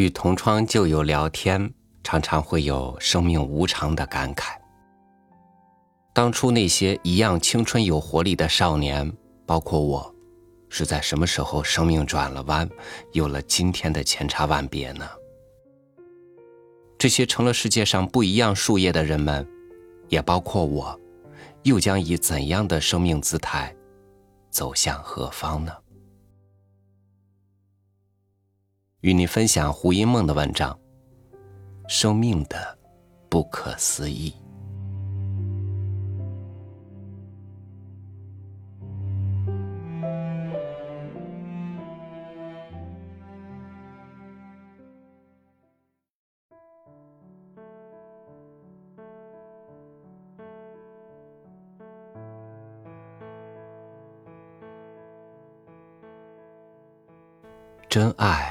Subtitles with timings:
[0.00, 1.70] 与同窗旧友聊天，
[2.02, 4.54] 常常会有生命无常的感慨。
[6.14, 9.12] 当初那些一样青春有活力的少年，
[9.44, 10.14] 包括我，
[10.70, 12.66] 是在什么时候生命转了弯，
[13.12, 15.06] 有了今天的千差万别呢？
[16.96, 19.46] 这些成了世界上不一样树叶的人们，
[20.08, 20.98] 也包括我，
[21.64, 23.76] 又将以怎样的生命姿态，
[24.48, 25.70] 走向何方呢？
[29.00, 30.78] 与你分享胡因梦的文章
[31.88, 32.78] 《生命的
[33.28, 34.30] 不可思议》。
[57.90, 58.49] 真爱。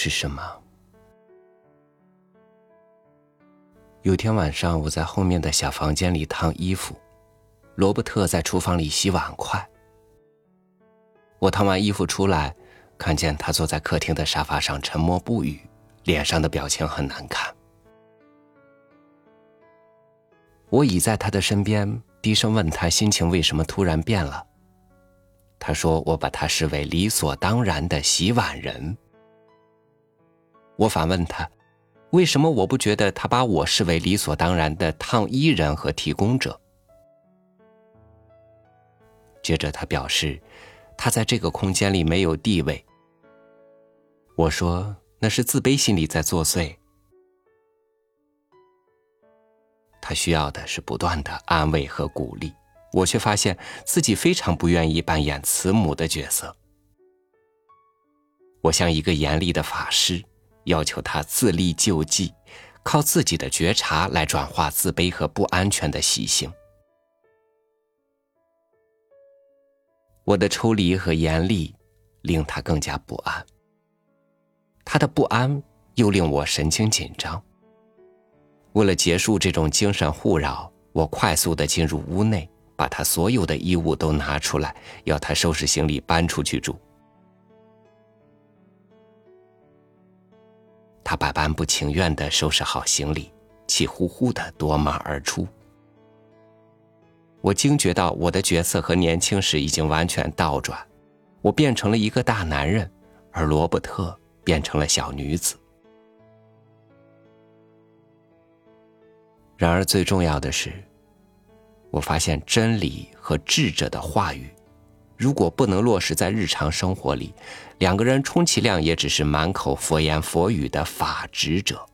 [0.00, 0.40] 是什么？
[4.02, 6.94] 有天晚上，我在后面的小房间里烫衣服，
[7.74, 9.68] 罗伯特在厨房里洗碗筷。
[11.40, 12.54] 我烫完衣服出来，
[12.96, 15.58] 看见他坐在客厅的沙发上沉默不语，
[16.04, 17.52] 脸上的表情很难看。
[20.70, 24.46] 我倚在他的身边，低声问他心情为什么突然变了。
[25.58, 28.96] 他说：“我把他视为理所当然的洗碗人。”
[30.78, 31.50] 我反问他
[32.12, 36.58] ：“为什么我不觉得他把我视为理所当然的烫衣人和提供者？”
[39.42, 40.40] 接着他表示，
[40.96, 42.84] 他在这个空间里没有地位。
[44.36, 46.76] 我说：“那是自卑心理在作祟。”
[50.00, 52.54] 他需要的是不断的安慰和鼓励，
[52.92, 56.56] 我却发现自己非常不愿意扮演慈母的角色。
[58.62, 60.24] 我像一个严厉的法师。
[60.68, 62.32] 要求他自力救济，
[62.82, 66.52] 靠自己的觉察来转化自卑和不安全的习性。
[70.24, 71.74] 我的抽离和严厉
[72.20, 73.44] 令他更加不安，
[74.84, 75.62] 他的不安
[75.94, 77.42] 又令我神经紧张。
[78.74, 86.78] 为了结束这种精神互扰，我快速的进入屋内，把他所有的衣物都拿出来，要他收拾行李搬出去住。
[91.08, 93.32] 他百般不情愿的收拾好行李，
[93.66, 95.48] 气呼呼的夺门而出。
[97.40, 100.78] 我惊觉到我的角色和年轻时已经完全倒转，
[101.40, 102.90] 我变成了一个大男人，
[103.32, 104.14] 而罗伯特
[104.44, 105.56] 变成了小女子。
[109.56, 110.70] 然而最重要的是，
[111.90, 114.50] 我发现真理和智者的话语。
[115.16, 117.32] 如果不能落实在日常生活里，
[117.78, 121.84] 两个人充其量也只是满口佛言佛语的法执者。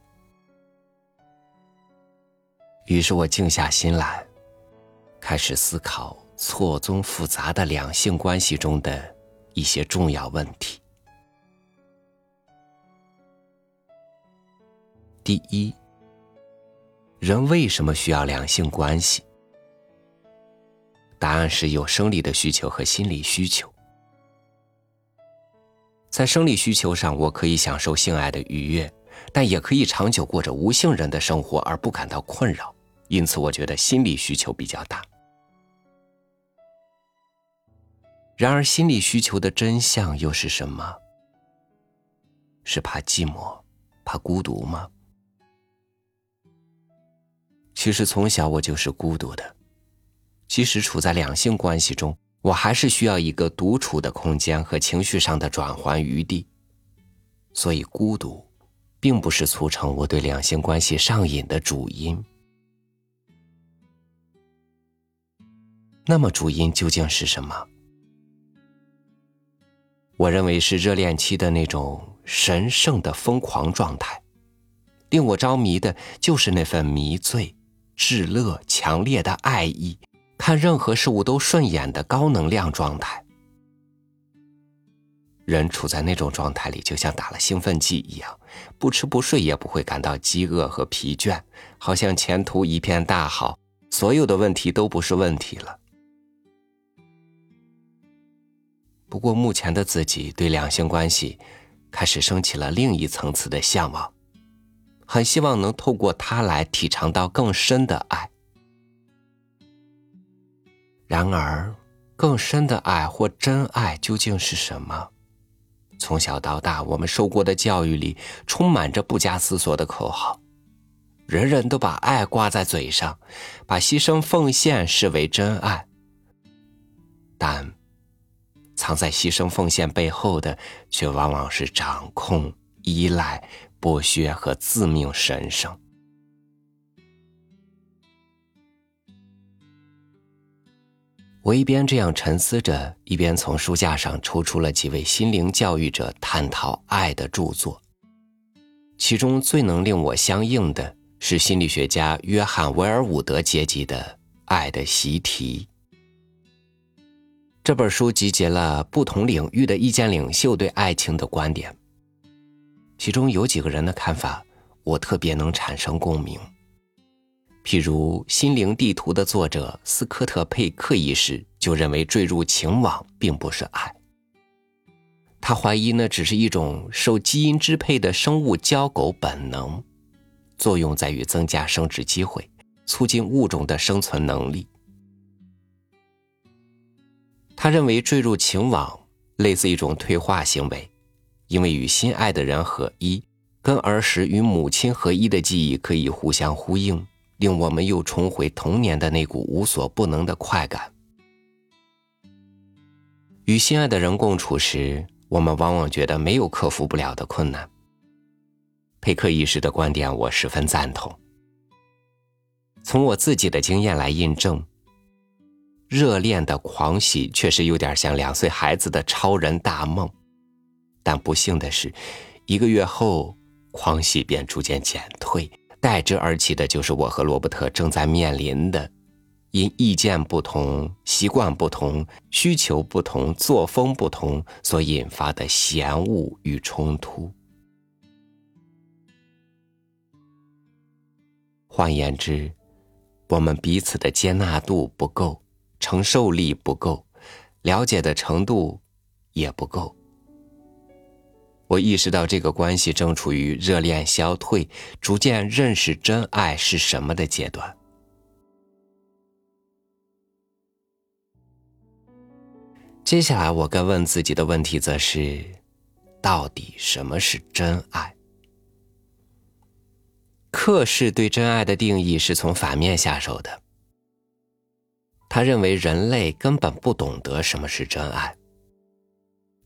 [2.87, 4.27] 于是我静下心来，
[5.21, 9.15] 开始思考错综复杂的两性关系中的
[9.53, 10.81] 一些重要问题。
[15.23, 15.75] 第一，
[17.19, 19.23] 人为什么需要两性关系？
[21.19, 23.74] 答案是有生理的需求和心理需求。
[26.15, 28.89] 在生理需求上，我可以享受性爱的愉悦，
[29.33, 32.73] 但也可以长久过着无性人的生活而不感到困扰。
[33.09, 35.03] 因此，我觉得心理需求比较大。
[38.37, 40.95] 然而，心理需求的真相又是什么？
[42.63, 43.61] 是怕寂寞、
[44.05, 44.89] 怕孤独吗？
[47.75, 49.57] 其实，从小我就是孤独的。
[50.47, 56.47] 即使处在两性关系中，我还是需要一个独处的空间和情绪上的转换余地。
[57.55, 58.47] 所以，孤独，
[59.01, 62.23] 并不是促成我对两性关系上瘾的主因。
[66.05, 67.67] 那么，主因究竟是什么？
[70.19, 74.21] 我认为是热恋期的那种神圣的疯狂状态。
[75.09, 77.57] 令我着迷的就是那份迷醉、
[77.97, 79.99] 至乐、强烈的爱意。
[80.47, 83.25] 看任何事物都顺眼的高能量状态，
[85.47, 88.39] 人处在那种状态里，就像打了兴奋剂一样，
[88.79, 91.41] 不吃不睡也不会感到饥饿和疲倦，
[91.79, 93.59] 好像前途一片大好，
[93.91, 95.79] 所有的问题都不是问题了。
[99.09, 101.39] 不过，目前的自己对两性关系
[101.91, 104.13] 开始升起了另一层次的向往，
[105.07, 108.29] 很希望能透过它来体尝到更深的爱。
[111.07, 111.75] 然而，
[112.17, 115.11] 更深的爱或真爱究竟是什么？
[115.99, 118.17] 从小到大，我们受过的教育里
[118.47, 120.41] 充满着不加思索的口号，
[121.27, 123.19] 人人都把爱挂在嘴上，
[123.67, 125.87] 把牺牲奉献视为真爱。
[127.39, 127.73] 但
[128.77, 130.59] 藏在牺牲奉献背后的，
[130.91, 132.53] 却往往是掌控、
[132.83, 133.43] 依赖、
[133.81, 135.79] 剥削和自命神圣。
[141.45, 147.79] 我一边这样沉思着，一边从书架上抽出了几位心灵教育者探讨爱的著作。
[148.97, 154.01] 其中最能令我相应的是心理学家约翰·维尔伍德阶级的
[154.47, 155.69] 《爱的习题》。
[157.63, 161.77] 这本书集结了不同领域的意见领袖对爱情的观点，
[162.97, 164.43] 其中有几个人的看法，
[164.83, 166.41] 我特别能产生共鸣。
[167.65, 173.93] 譬如《心灵地图》的作者斯科特·佩克医师就认为，坠入情网并不是爱。
[175.41, 179.83] 他怀疑那只是一种受基因支配的生物交狗本能，
[180.59, 182.49] 作用在于增加生殖机会，
[182.85, 184.67] 促进物种的生存能力。
[187.57, 189.01] 他认为，坠入情网
[189.37, 190.91] 类似一种退化行为，
[191.49, 193.23] 因为与心爱的人合一，
[193.63, 197.07] 跟儿时与母亲合一的记忆可以互相呼应。
[197.39, 200.93] 令我们又重回童年的那股无所不能的快感。
[203.45, 207.69] 与心爱的人共处时，我们往往觉得没有克服不了的困难。
[209.01, 211.15] 佩克医师的观点我十分赞同。
[212.83, 214.65] 从我自己的经验来印证，
[215.89, 220.09] 热恋的狂喜确实有点像两岁孩子的超人大梦，
[221.03, 221.93] 但不幸的是，
[222.47, 223.37] 一个月后，
[223.73, 225.51] 狂喜便逐渐减退。
[225.85, 228.91] 代之而起的就是我和罗伯特正在面临的，
[229.51, 237.31] 因意见不同、习惯不同、需求不同、作风不同所引发的嫌恶与冲突。
[241.67, 242.51] 换言之，
[243.29, 245.43] 我们彼此的接纳度不够，
[245.79, 247.05] 承受力不够，
[247.61, 248.81] 了解的程度
[249.35, 249.95] 也不够。
[251.75, 254.69] 我意识到这个关系正处于热恋消退、
[255.01, 257.77] 逐渐认识真爱是什么的阶段。
[263.03, 265.45] 接下来，我该问自己的问题则是：
[266.23, 268.15] 到底什么是真爱？
[270.53, 273.63] 克氏对真爱的定义是从反面下手的。
[275.29, 278.37] 他认为人类根本不懂得什么是真爱。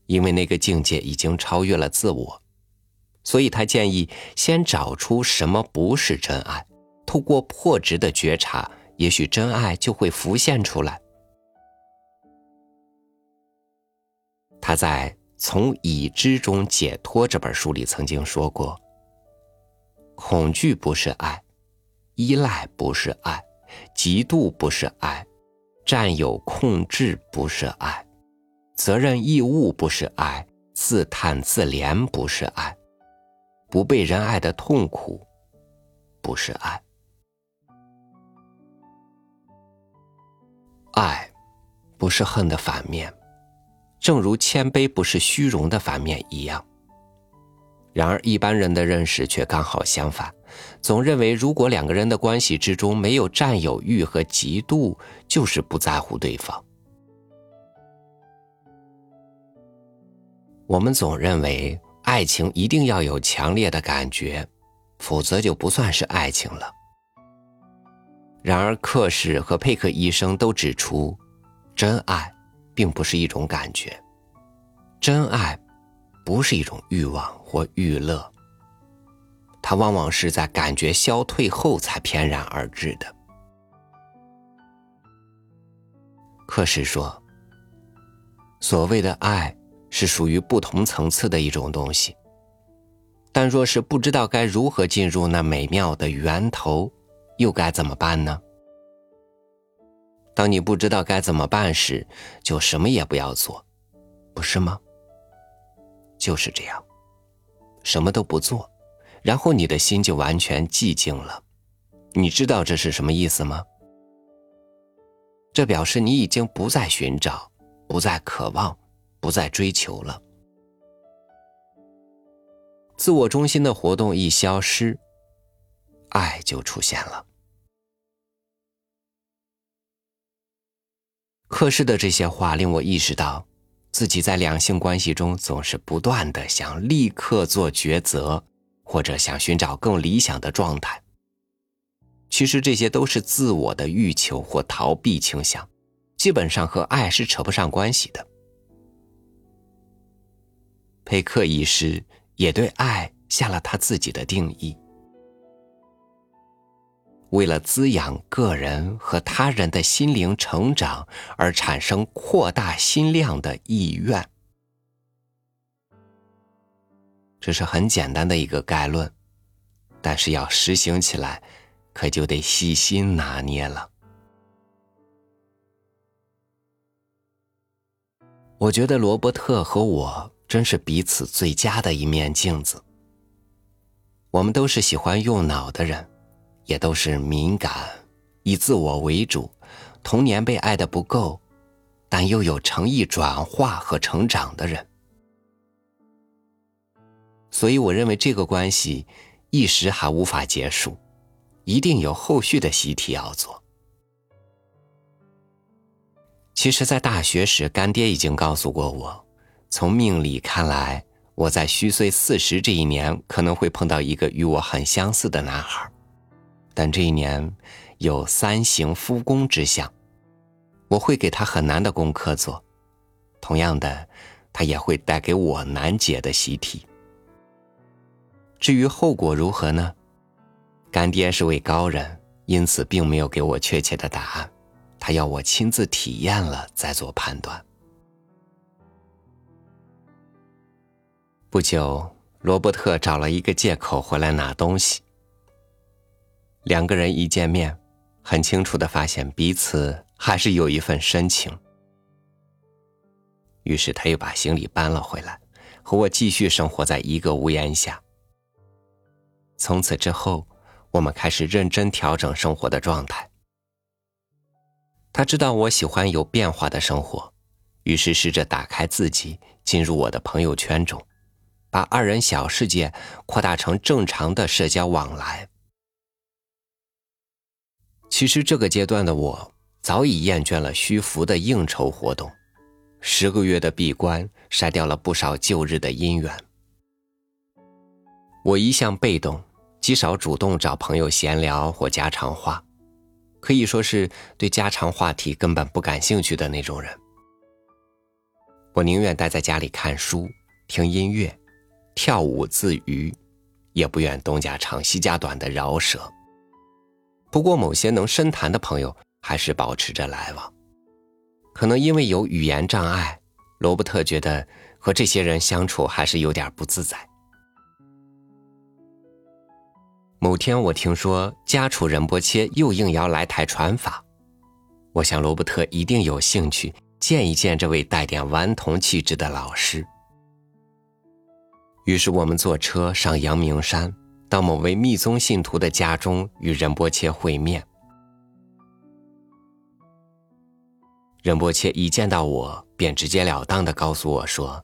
[0.09, 2.41] 因为那个境界已经超越了自我，
[3.23, 6.65] 所以他建议先找出什么不是真爱，
[7.05, 10.99] 透过破执的觉察，也许真爱就会浮现出来。
[14.59, 18.81] 他在《从已知中解脱》这本书里曾经说过
[20.17, 21.39] ：“恐惧不是爱，
[22.15, 23.39] 依赖不是爱，
[23.95, 25.23] 嫉妒不是爱，
[25.85, 28.03] 占有控制不是爱。”
[28.79, 32.73] 责任义务不是爱，自叹自怜不是爱，
[33.69, 35.21] 不被人爱的痛苦
[36.21, 36.81] 不是爱。
[40.93, 41.29] 爱
[41.97, 43.13] 不是恨的反面，
[43.99, 46.65] 正如谦卑不是虚荣的反面一样。
[47.91, 50.33] 然而，一般人的认识却刚好相反，
[50.81, 56.63] 总认为如果两个人的关系之中没有占有欲和嫉妒，就是不在乎对方。
[60.69, 64.47] 我们总认为爱情一定要有强烈的感觉，
[64.99, 66.71] 否则就不算是爱情了。
[68.43, 71.17] 然而，克氏和佩克医生都指出，
[71.75, 72.31] 真爱
[72.75, 73.99] 并不是一种感觉，
[75.01, 75.59] 真爱
[76.23, 78.31] 不是一种欲望或欲乐，
[79.63, 83.15] 它往往是在感觉消退后才翩然而至的。
[86.45, 87.19] 克氏说
[88.61, 89.51] ：“所谓的爱。”
[89.89, 92.15] 是属于不同层次的一种东西，
[93.31, 96.91] 但若是不知道该如何进入那美妙的源头，
[97.37, 98.39] 又该怎么办呢？
[100.35, 102.05] 当你不知道该怎么办时，
[102.43, 103.65] 就什么也不要做，
[104.33, 104.79] 不是吗？
[106.17, 106.83] 就是这样，
[107.83, 108.69] 什么都不做，
[109.21, 111.43] 然后你的心就完全寂静了。
[112.13, 113.63] 你知道这是什么意思吗？
[115.51, 117.51] 这表示你已经不再寻找，
[117.87, 118.77] 不再渴望。
[119.19, 120.21] 不再追求了，
[122.97, 124.97] 自我中心的活动一消失，
[126.09, 127.25] 爱就出现了。
[131.47, 133.45] 克氏的这些话令我意识到，
[133.91, 138.43] 自己在两性关系中总是不断的想立刻做抉择，
[138.83, 141.01] 或者想寻找更理想的状态。
[142.29, 145.67] 其实这些都是自我的欲求或逃避倾向，
[146.15, 148.28] 基本上和爱是扯不上关系的。
[151.09, 152.03] 佩克医师
[152.35, 154.77] 也对爱下了他自己的定义：
[157.31, 164.23] 为了滋养个人和他人的心灵成长而产生扩大心量的意愿。
[167.39, 169.11] 这是很简单的一个概论，
[170.03, 171.41] 但是要实行起来。
[171.91, 173.89] 可就得细心拿捏了。
[178.59, 182.83] 我觉得罗伯特和我真是彼此最佳的一面镜子。
[184.31, 186.05] 我们都是喜欢用脑的人，
[186.65, 187.87] 也都是敏感、
[188.43, 189.49] 以自我为主、
[190.03, 191.39] 童年被爱的不够，
[192.09, 194.85] 但又有诚意转化和成长的人。
[197.51, 199.05] 所以，我认为这个关系
[199.51, 200.97] 一时还无法结束。
[201.65, 203.61] 一定有后续的习题要做。
[206.55, 209.25] 其实，在大学时，干爹已经告诉过我，
[209.69, 211.03] 从命理看来，
[211.35, 215.89] 我在虚岁四十这一年可能会碰到一个与我很相似的男孩，
[216.73, 217.55] 但这一年
[217.99, 219.91] 有三行夫宫之相，
[220.87, 222.63] 我会给他很难的功课做，
[223.39, 224.07] 同样的，
[224.51, 226.85] 他也会带给我难解的习题。
[228.59, 229.93] 至于后果如何呢？
[230.91, 234.51] 干爹是位高人，因此并没有给我确切的答案，
[234.99, 237.63] 他要我亲自体验了再做判断。
[241.49, 245.01] 不久，罗伯特找了一个借口回来拿东西。
[246.63, 247.77] 两个人一见面，
[248.21, 251.51] 很清楚的发现彼此还是有一份深情。
[253.63, 255.39] 于是他又把行李搬了回来，
[255.81, 258.01] 和我继续生活在一个屋檐下。
[259.57, 260.47] 从此之后。
[260.91, 263.29] 我们开始认真调整生活的状态。
[265.13, 267.31] 他知道我喜欢有变化的生活，
[267.83, 270.99] 于是试着打开自己，进入我的朋友圈中，
[271.69, 272.93] 把二人小世界
[273.25, 275.49] 扩大成正常的社交往来。
[278.09, 282.31] 其实这个阶段的我早已厌倦了虚浮的应酬活动，
[282.99, 286.35] 十个月的闭关筛掉了不少旧日的姻缘。
[288.43, 289.43] 我一向被动。
[289.81, 292.61] 极少主动找朋友闲聊或家常话，
[293.39, 296.93] 可以说是对家常话题根本不感兴趣的那种人。
[298.73, 300.29] 我宁愿待在家里看书、
[300.67, 301.33] 听音乐、
[302.01, 303.13] 跳舞自娱，
[303.73, 306.09] 也不愿东家长西家短的饶舌。
[307.29, 310.53] 不过，某些能深谈的朋友还是保持着来往。
[311.53, 313.19] 可能因为有语言障碍，
[313.57, 314.47] 罗伯特觉得
[314.79, 316.97] 和这些人相处还是有点不自在。
[320.19, 324.01] 某天，我听说家楚仁波切又应邀来台传法，
[324.93, 329.85] 我想罗伯特一定有兴趣见一见这位带点顽童气质的老师。
[331.89, 333.91] 于是我们坐车上阳明山，
[334.29, 337.65] 到某位密宗信徒的家中与仁波切会面。
[341.23, 344.63] 仁波切一见到我，便直截了当的告诉我说：“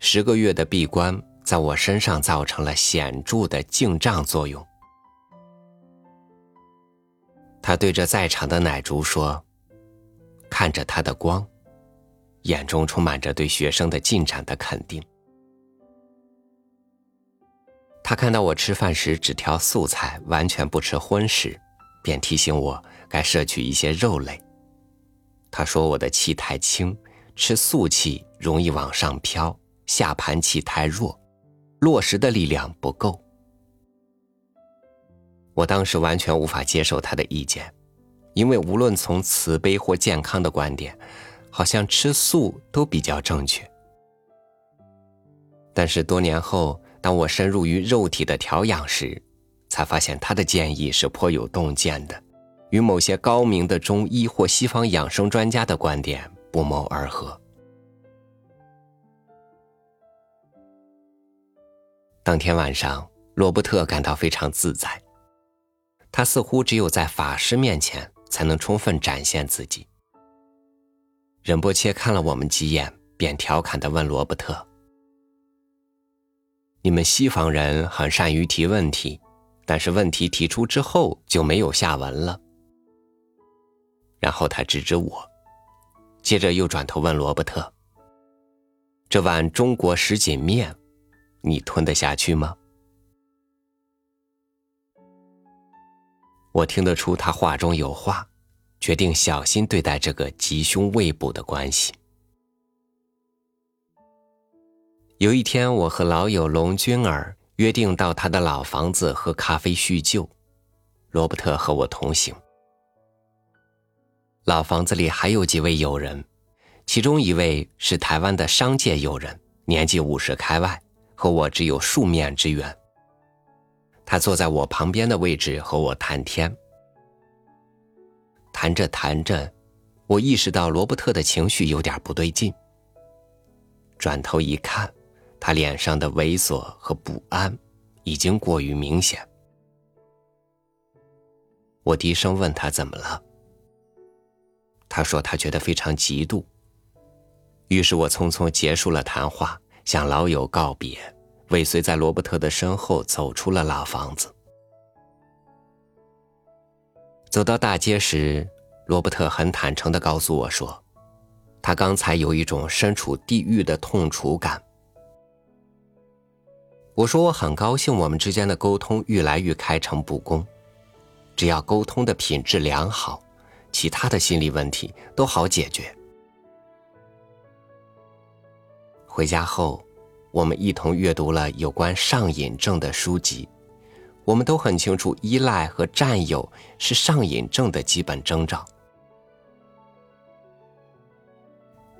[0.00, 4.66] 十个月的闭关在我身上造成了显著的静障作用。”
[7.60, 9.44] 他对着在场的奶竹说
[10.48, 11.46] ：“看着他的光，
[12.44, 15.04] 眼中充满着对学生的进展的肯定。”
[18.06, 21.58] 他看到我吃饭时只挑素菜，完全不吃荤食，
[22.02, 24.38] 便提醒我该摄取一些肉类。
[25.50, 26.94] 他说我的气太轻，
[27.34, 31.18] 吃素气容易往上飘，下盘气太弱，
[31.80, 33.18] 落实的力量不够。
[35.54, 37.72] 我当时完全无法接受他的意见，
[38.34, 40.94] 因为无论从慈悲或健康的观点，
[41.48, 43.66] 好像吃素都比较正确。
[45.72, 49.22] 但是多年后，当我深入于肉体的调养时，
[49.68, 52.18] 才发现他的建议是颇有洞见的，
[52.70, 57.38] 与某些高明的中医或西方养生专家的观点不谋而合。
[62.22, 64.88] 当天晚上，罗伯特感到非常自在。
[66.10, 69.86] 他似乎只有在法师面前才能充分展现自己。
[71.42, 74.66] 仁波切看了我们几眼，便调侃的问罗伯特
[76.86, 79.18] ：“你们西方人很善于提问题，
[79.64, 82.38] 但是问题提出之后就没有下文了。”
[84.20, 85.26] 然后他指指我，
[86.20, 87.72] 接着又转头问罗伯特
[89.08, 90.76] ：“这碗中国什锦面，
[91.40, 92.54] 你吞得下去吗？
[96.52, 98.28] 我听得出他话中有话，
[98.78, 101.94] 决定小心对待这个吉凶未卜的关系。
[105.24, 110.28] 有一天，我和老友龙君儿约定到他的老房子喝咖啡叙旧，
[111.12, 112.34] 罗伯特和我同行。
[114.44, 116.22] 老房子里还有几位友人，
[116.84, 120.78] 其中一位是台湾的商界友人，年纪五十开外，
[121.14, 122.76] 和我只有数面之缘。
[124.04, 126.54] 他坐在我旁边的位置和我谈天，
[128.52, 129.50] 谈着谈着，
[130.06, 132.52] 我意识到罗伯特的情绪有点不对劲，
[133.96, 134.92] 转头一看。
[135.46, 137.54] 他脸上的猥琐和不安，
[138.02, 139.20] 已经过于明显。
[141.82, 143.22] 我低声问他怎么了。
[144.88, 146.42] 他说他觉得非常嫉妒。
[147.68, 150.96] 于是我匆匆结束了谈话，向老友告别，
[151.50, 154.34] 尾随在罗伯特的身后走出了老房子。
[157.28, 158.48] 走到大街时，
[158.86, 160.82] 罗伯特很坦诚的告诉我说，
[161.60, 164.58] 他刚才有一种身处地狱的痛楚感。
[166.94, 170.46] 我说我很高兴，我们之间的沟通愈来愈开诚布公。
[171.34, 173.20] 只要沟通的品质良好，
[173.72, 175.92] 其他的心理问题都好解决。
[179.06, 179.82] 回家后，
[180.30, 183.48] 我们一同阅读了有关上瘾症的书籍。
[184.24, 186.48] 我们都很清楚，依赖和占有
[186.78, 188.64] 是上瘾症的基本征兆。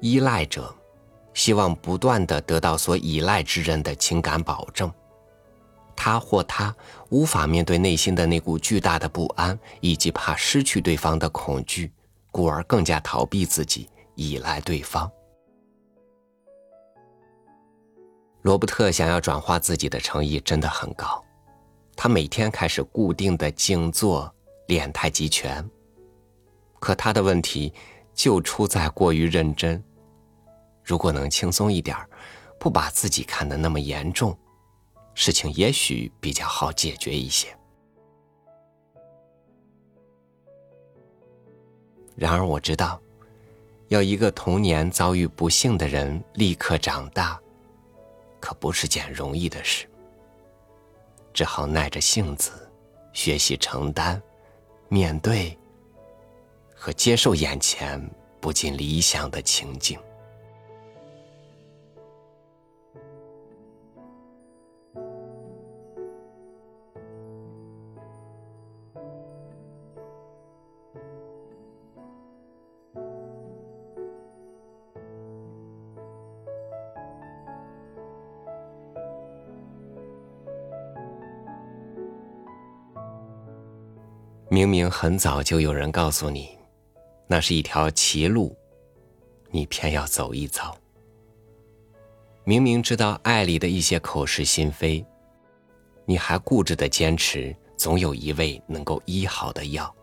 [0.00, 0.72] 依赖者。
[1.34, 4.90] 希望不断的得到所依赖之人的情感保证，
[5.96, 6.74] 他或她
[7.10, 11.92] 无法面对内心的那股巨大的不安以及怕失去对方的恐惧，
[12.30, 15.10] 故而更加逃避自己，依赖对方。
[18.42, 21.24] 罗伯特想要转化自己的诚意真的很高，
[21.96, 24.32] 他每天开始固定的静坐
[24.68, 25.68] 练太极拳，
[26.78, 27.72] 可他的问题
[28.12, 29.82] 就出在过于认真。
[30.84, 32.08] 如果能轻松一点儿
[32.58, 34.36] 不把自己看得那么严重，
[35.14, 37.48] 事情也许比较好解决一些。
[42.14, 43.00] 然而我知道，
[43.88, 47.40] 要一个童年遭遇不幸的人立刻长大，
[48.38, 49.88] 可不是件容易的事。
[51.32, 52.70] 只好耐着性子，
[53.12, 54.22] 学习承担、
[54.88, 55.58] 面对
[56.74, 58.00] 和接受眼前
[58.40, 59.98] 不尽理想的情景。
[84.64, 86.56] 明明很早就有人告诉你，
[87.26, 88.56] 那是一条歧路，
[89.50, 90.74] 你偏要走一遭。
[92.44, 95.04] 明明知道爱里的一些口是心非，
[96.06, 99.94] 你还固执的坚持，总有一味能够医好的药。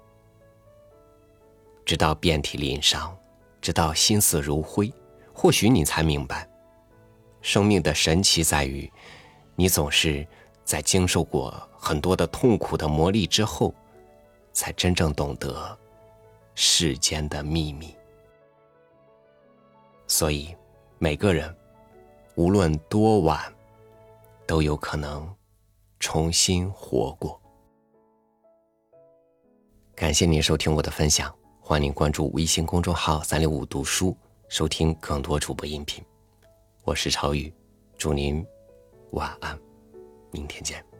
[1.83, 3.17] 直到遍体鳞伤，
[3.59, 4.93] 直到心死如灰，
[5.33, 6.47] 或许你才明白，
[7.41, 8.87] 生命的神奇在于，
[9.55, 10.23] 你总是
[10.63, 13.73] 在经受过很多的痛苦的磨砺之后。
[14.53, 15.77] 才真正懂得
[16.55, 17.95] 世间的秘密，
[20.07, 20.55] 所以
[20.99, 21.55] 每个人
[22.35, 23.53] 无论多晚，
[24.45, 25.33] 都有可能
[25.99, 27.39] 重新活过。
[29.95, 34.15] 感谢您收听我的分享，欢迎您关注微信公众号“三六五读书”，
[34.49, 36.03] 收听更多主播音频。
[36.83, 37.53] 我是超宇，
[37.97, 38.45] 祝您
[39.11, 39.57] 晚安，
[40.31, 40.90] 明天见。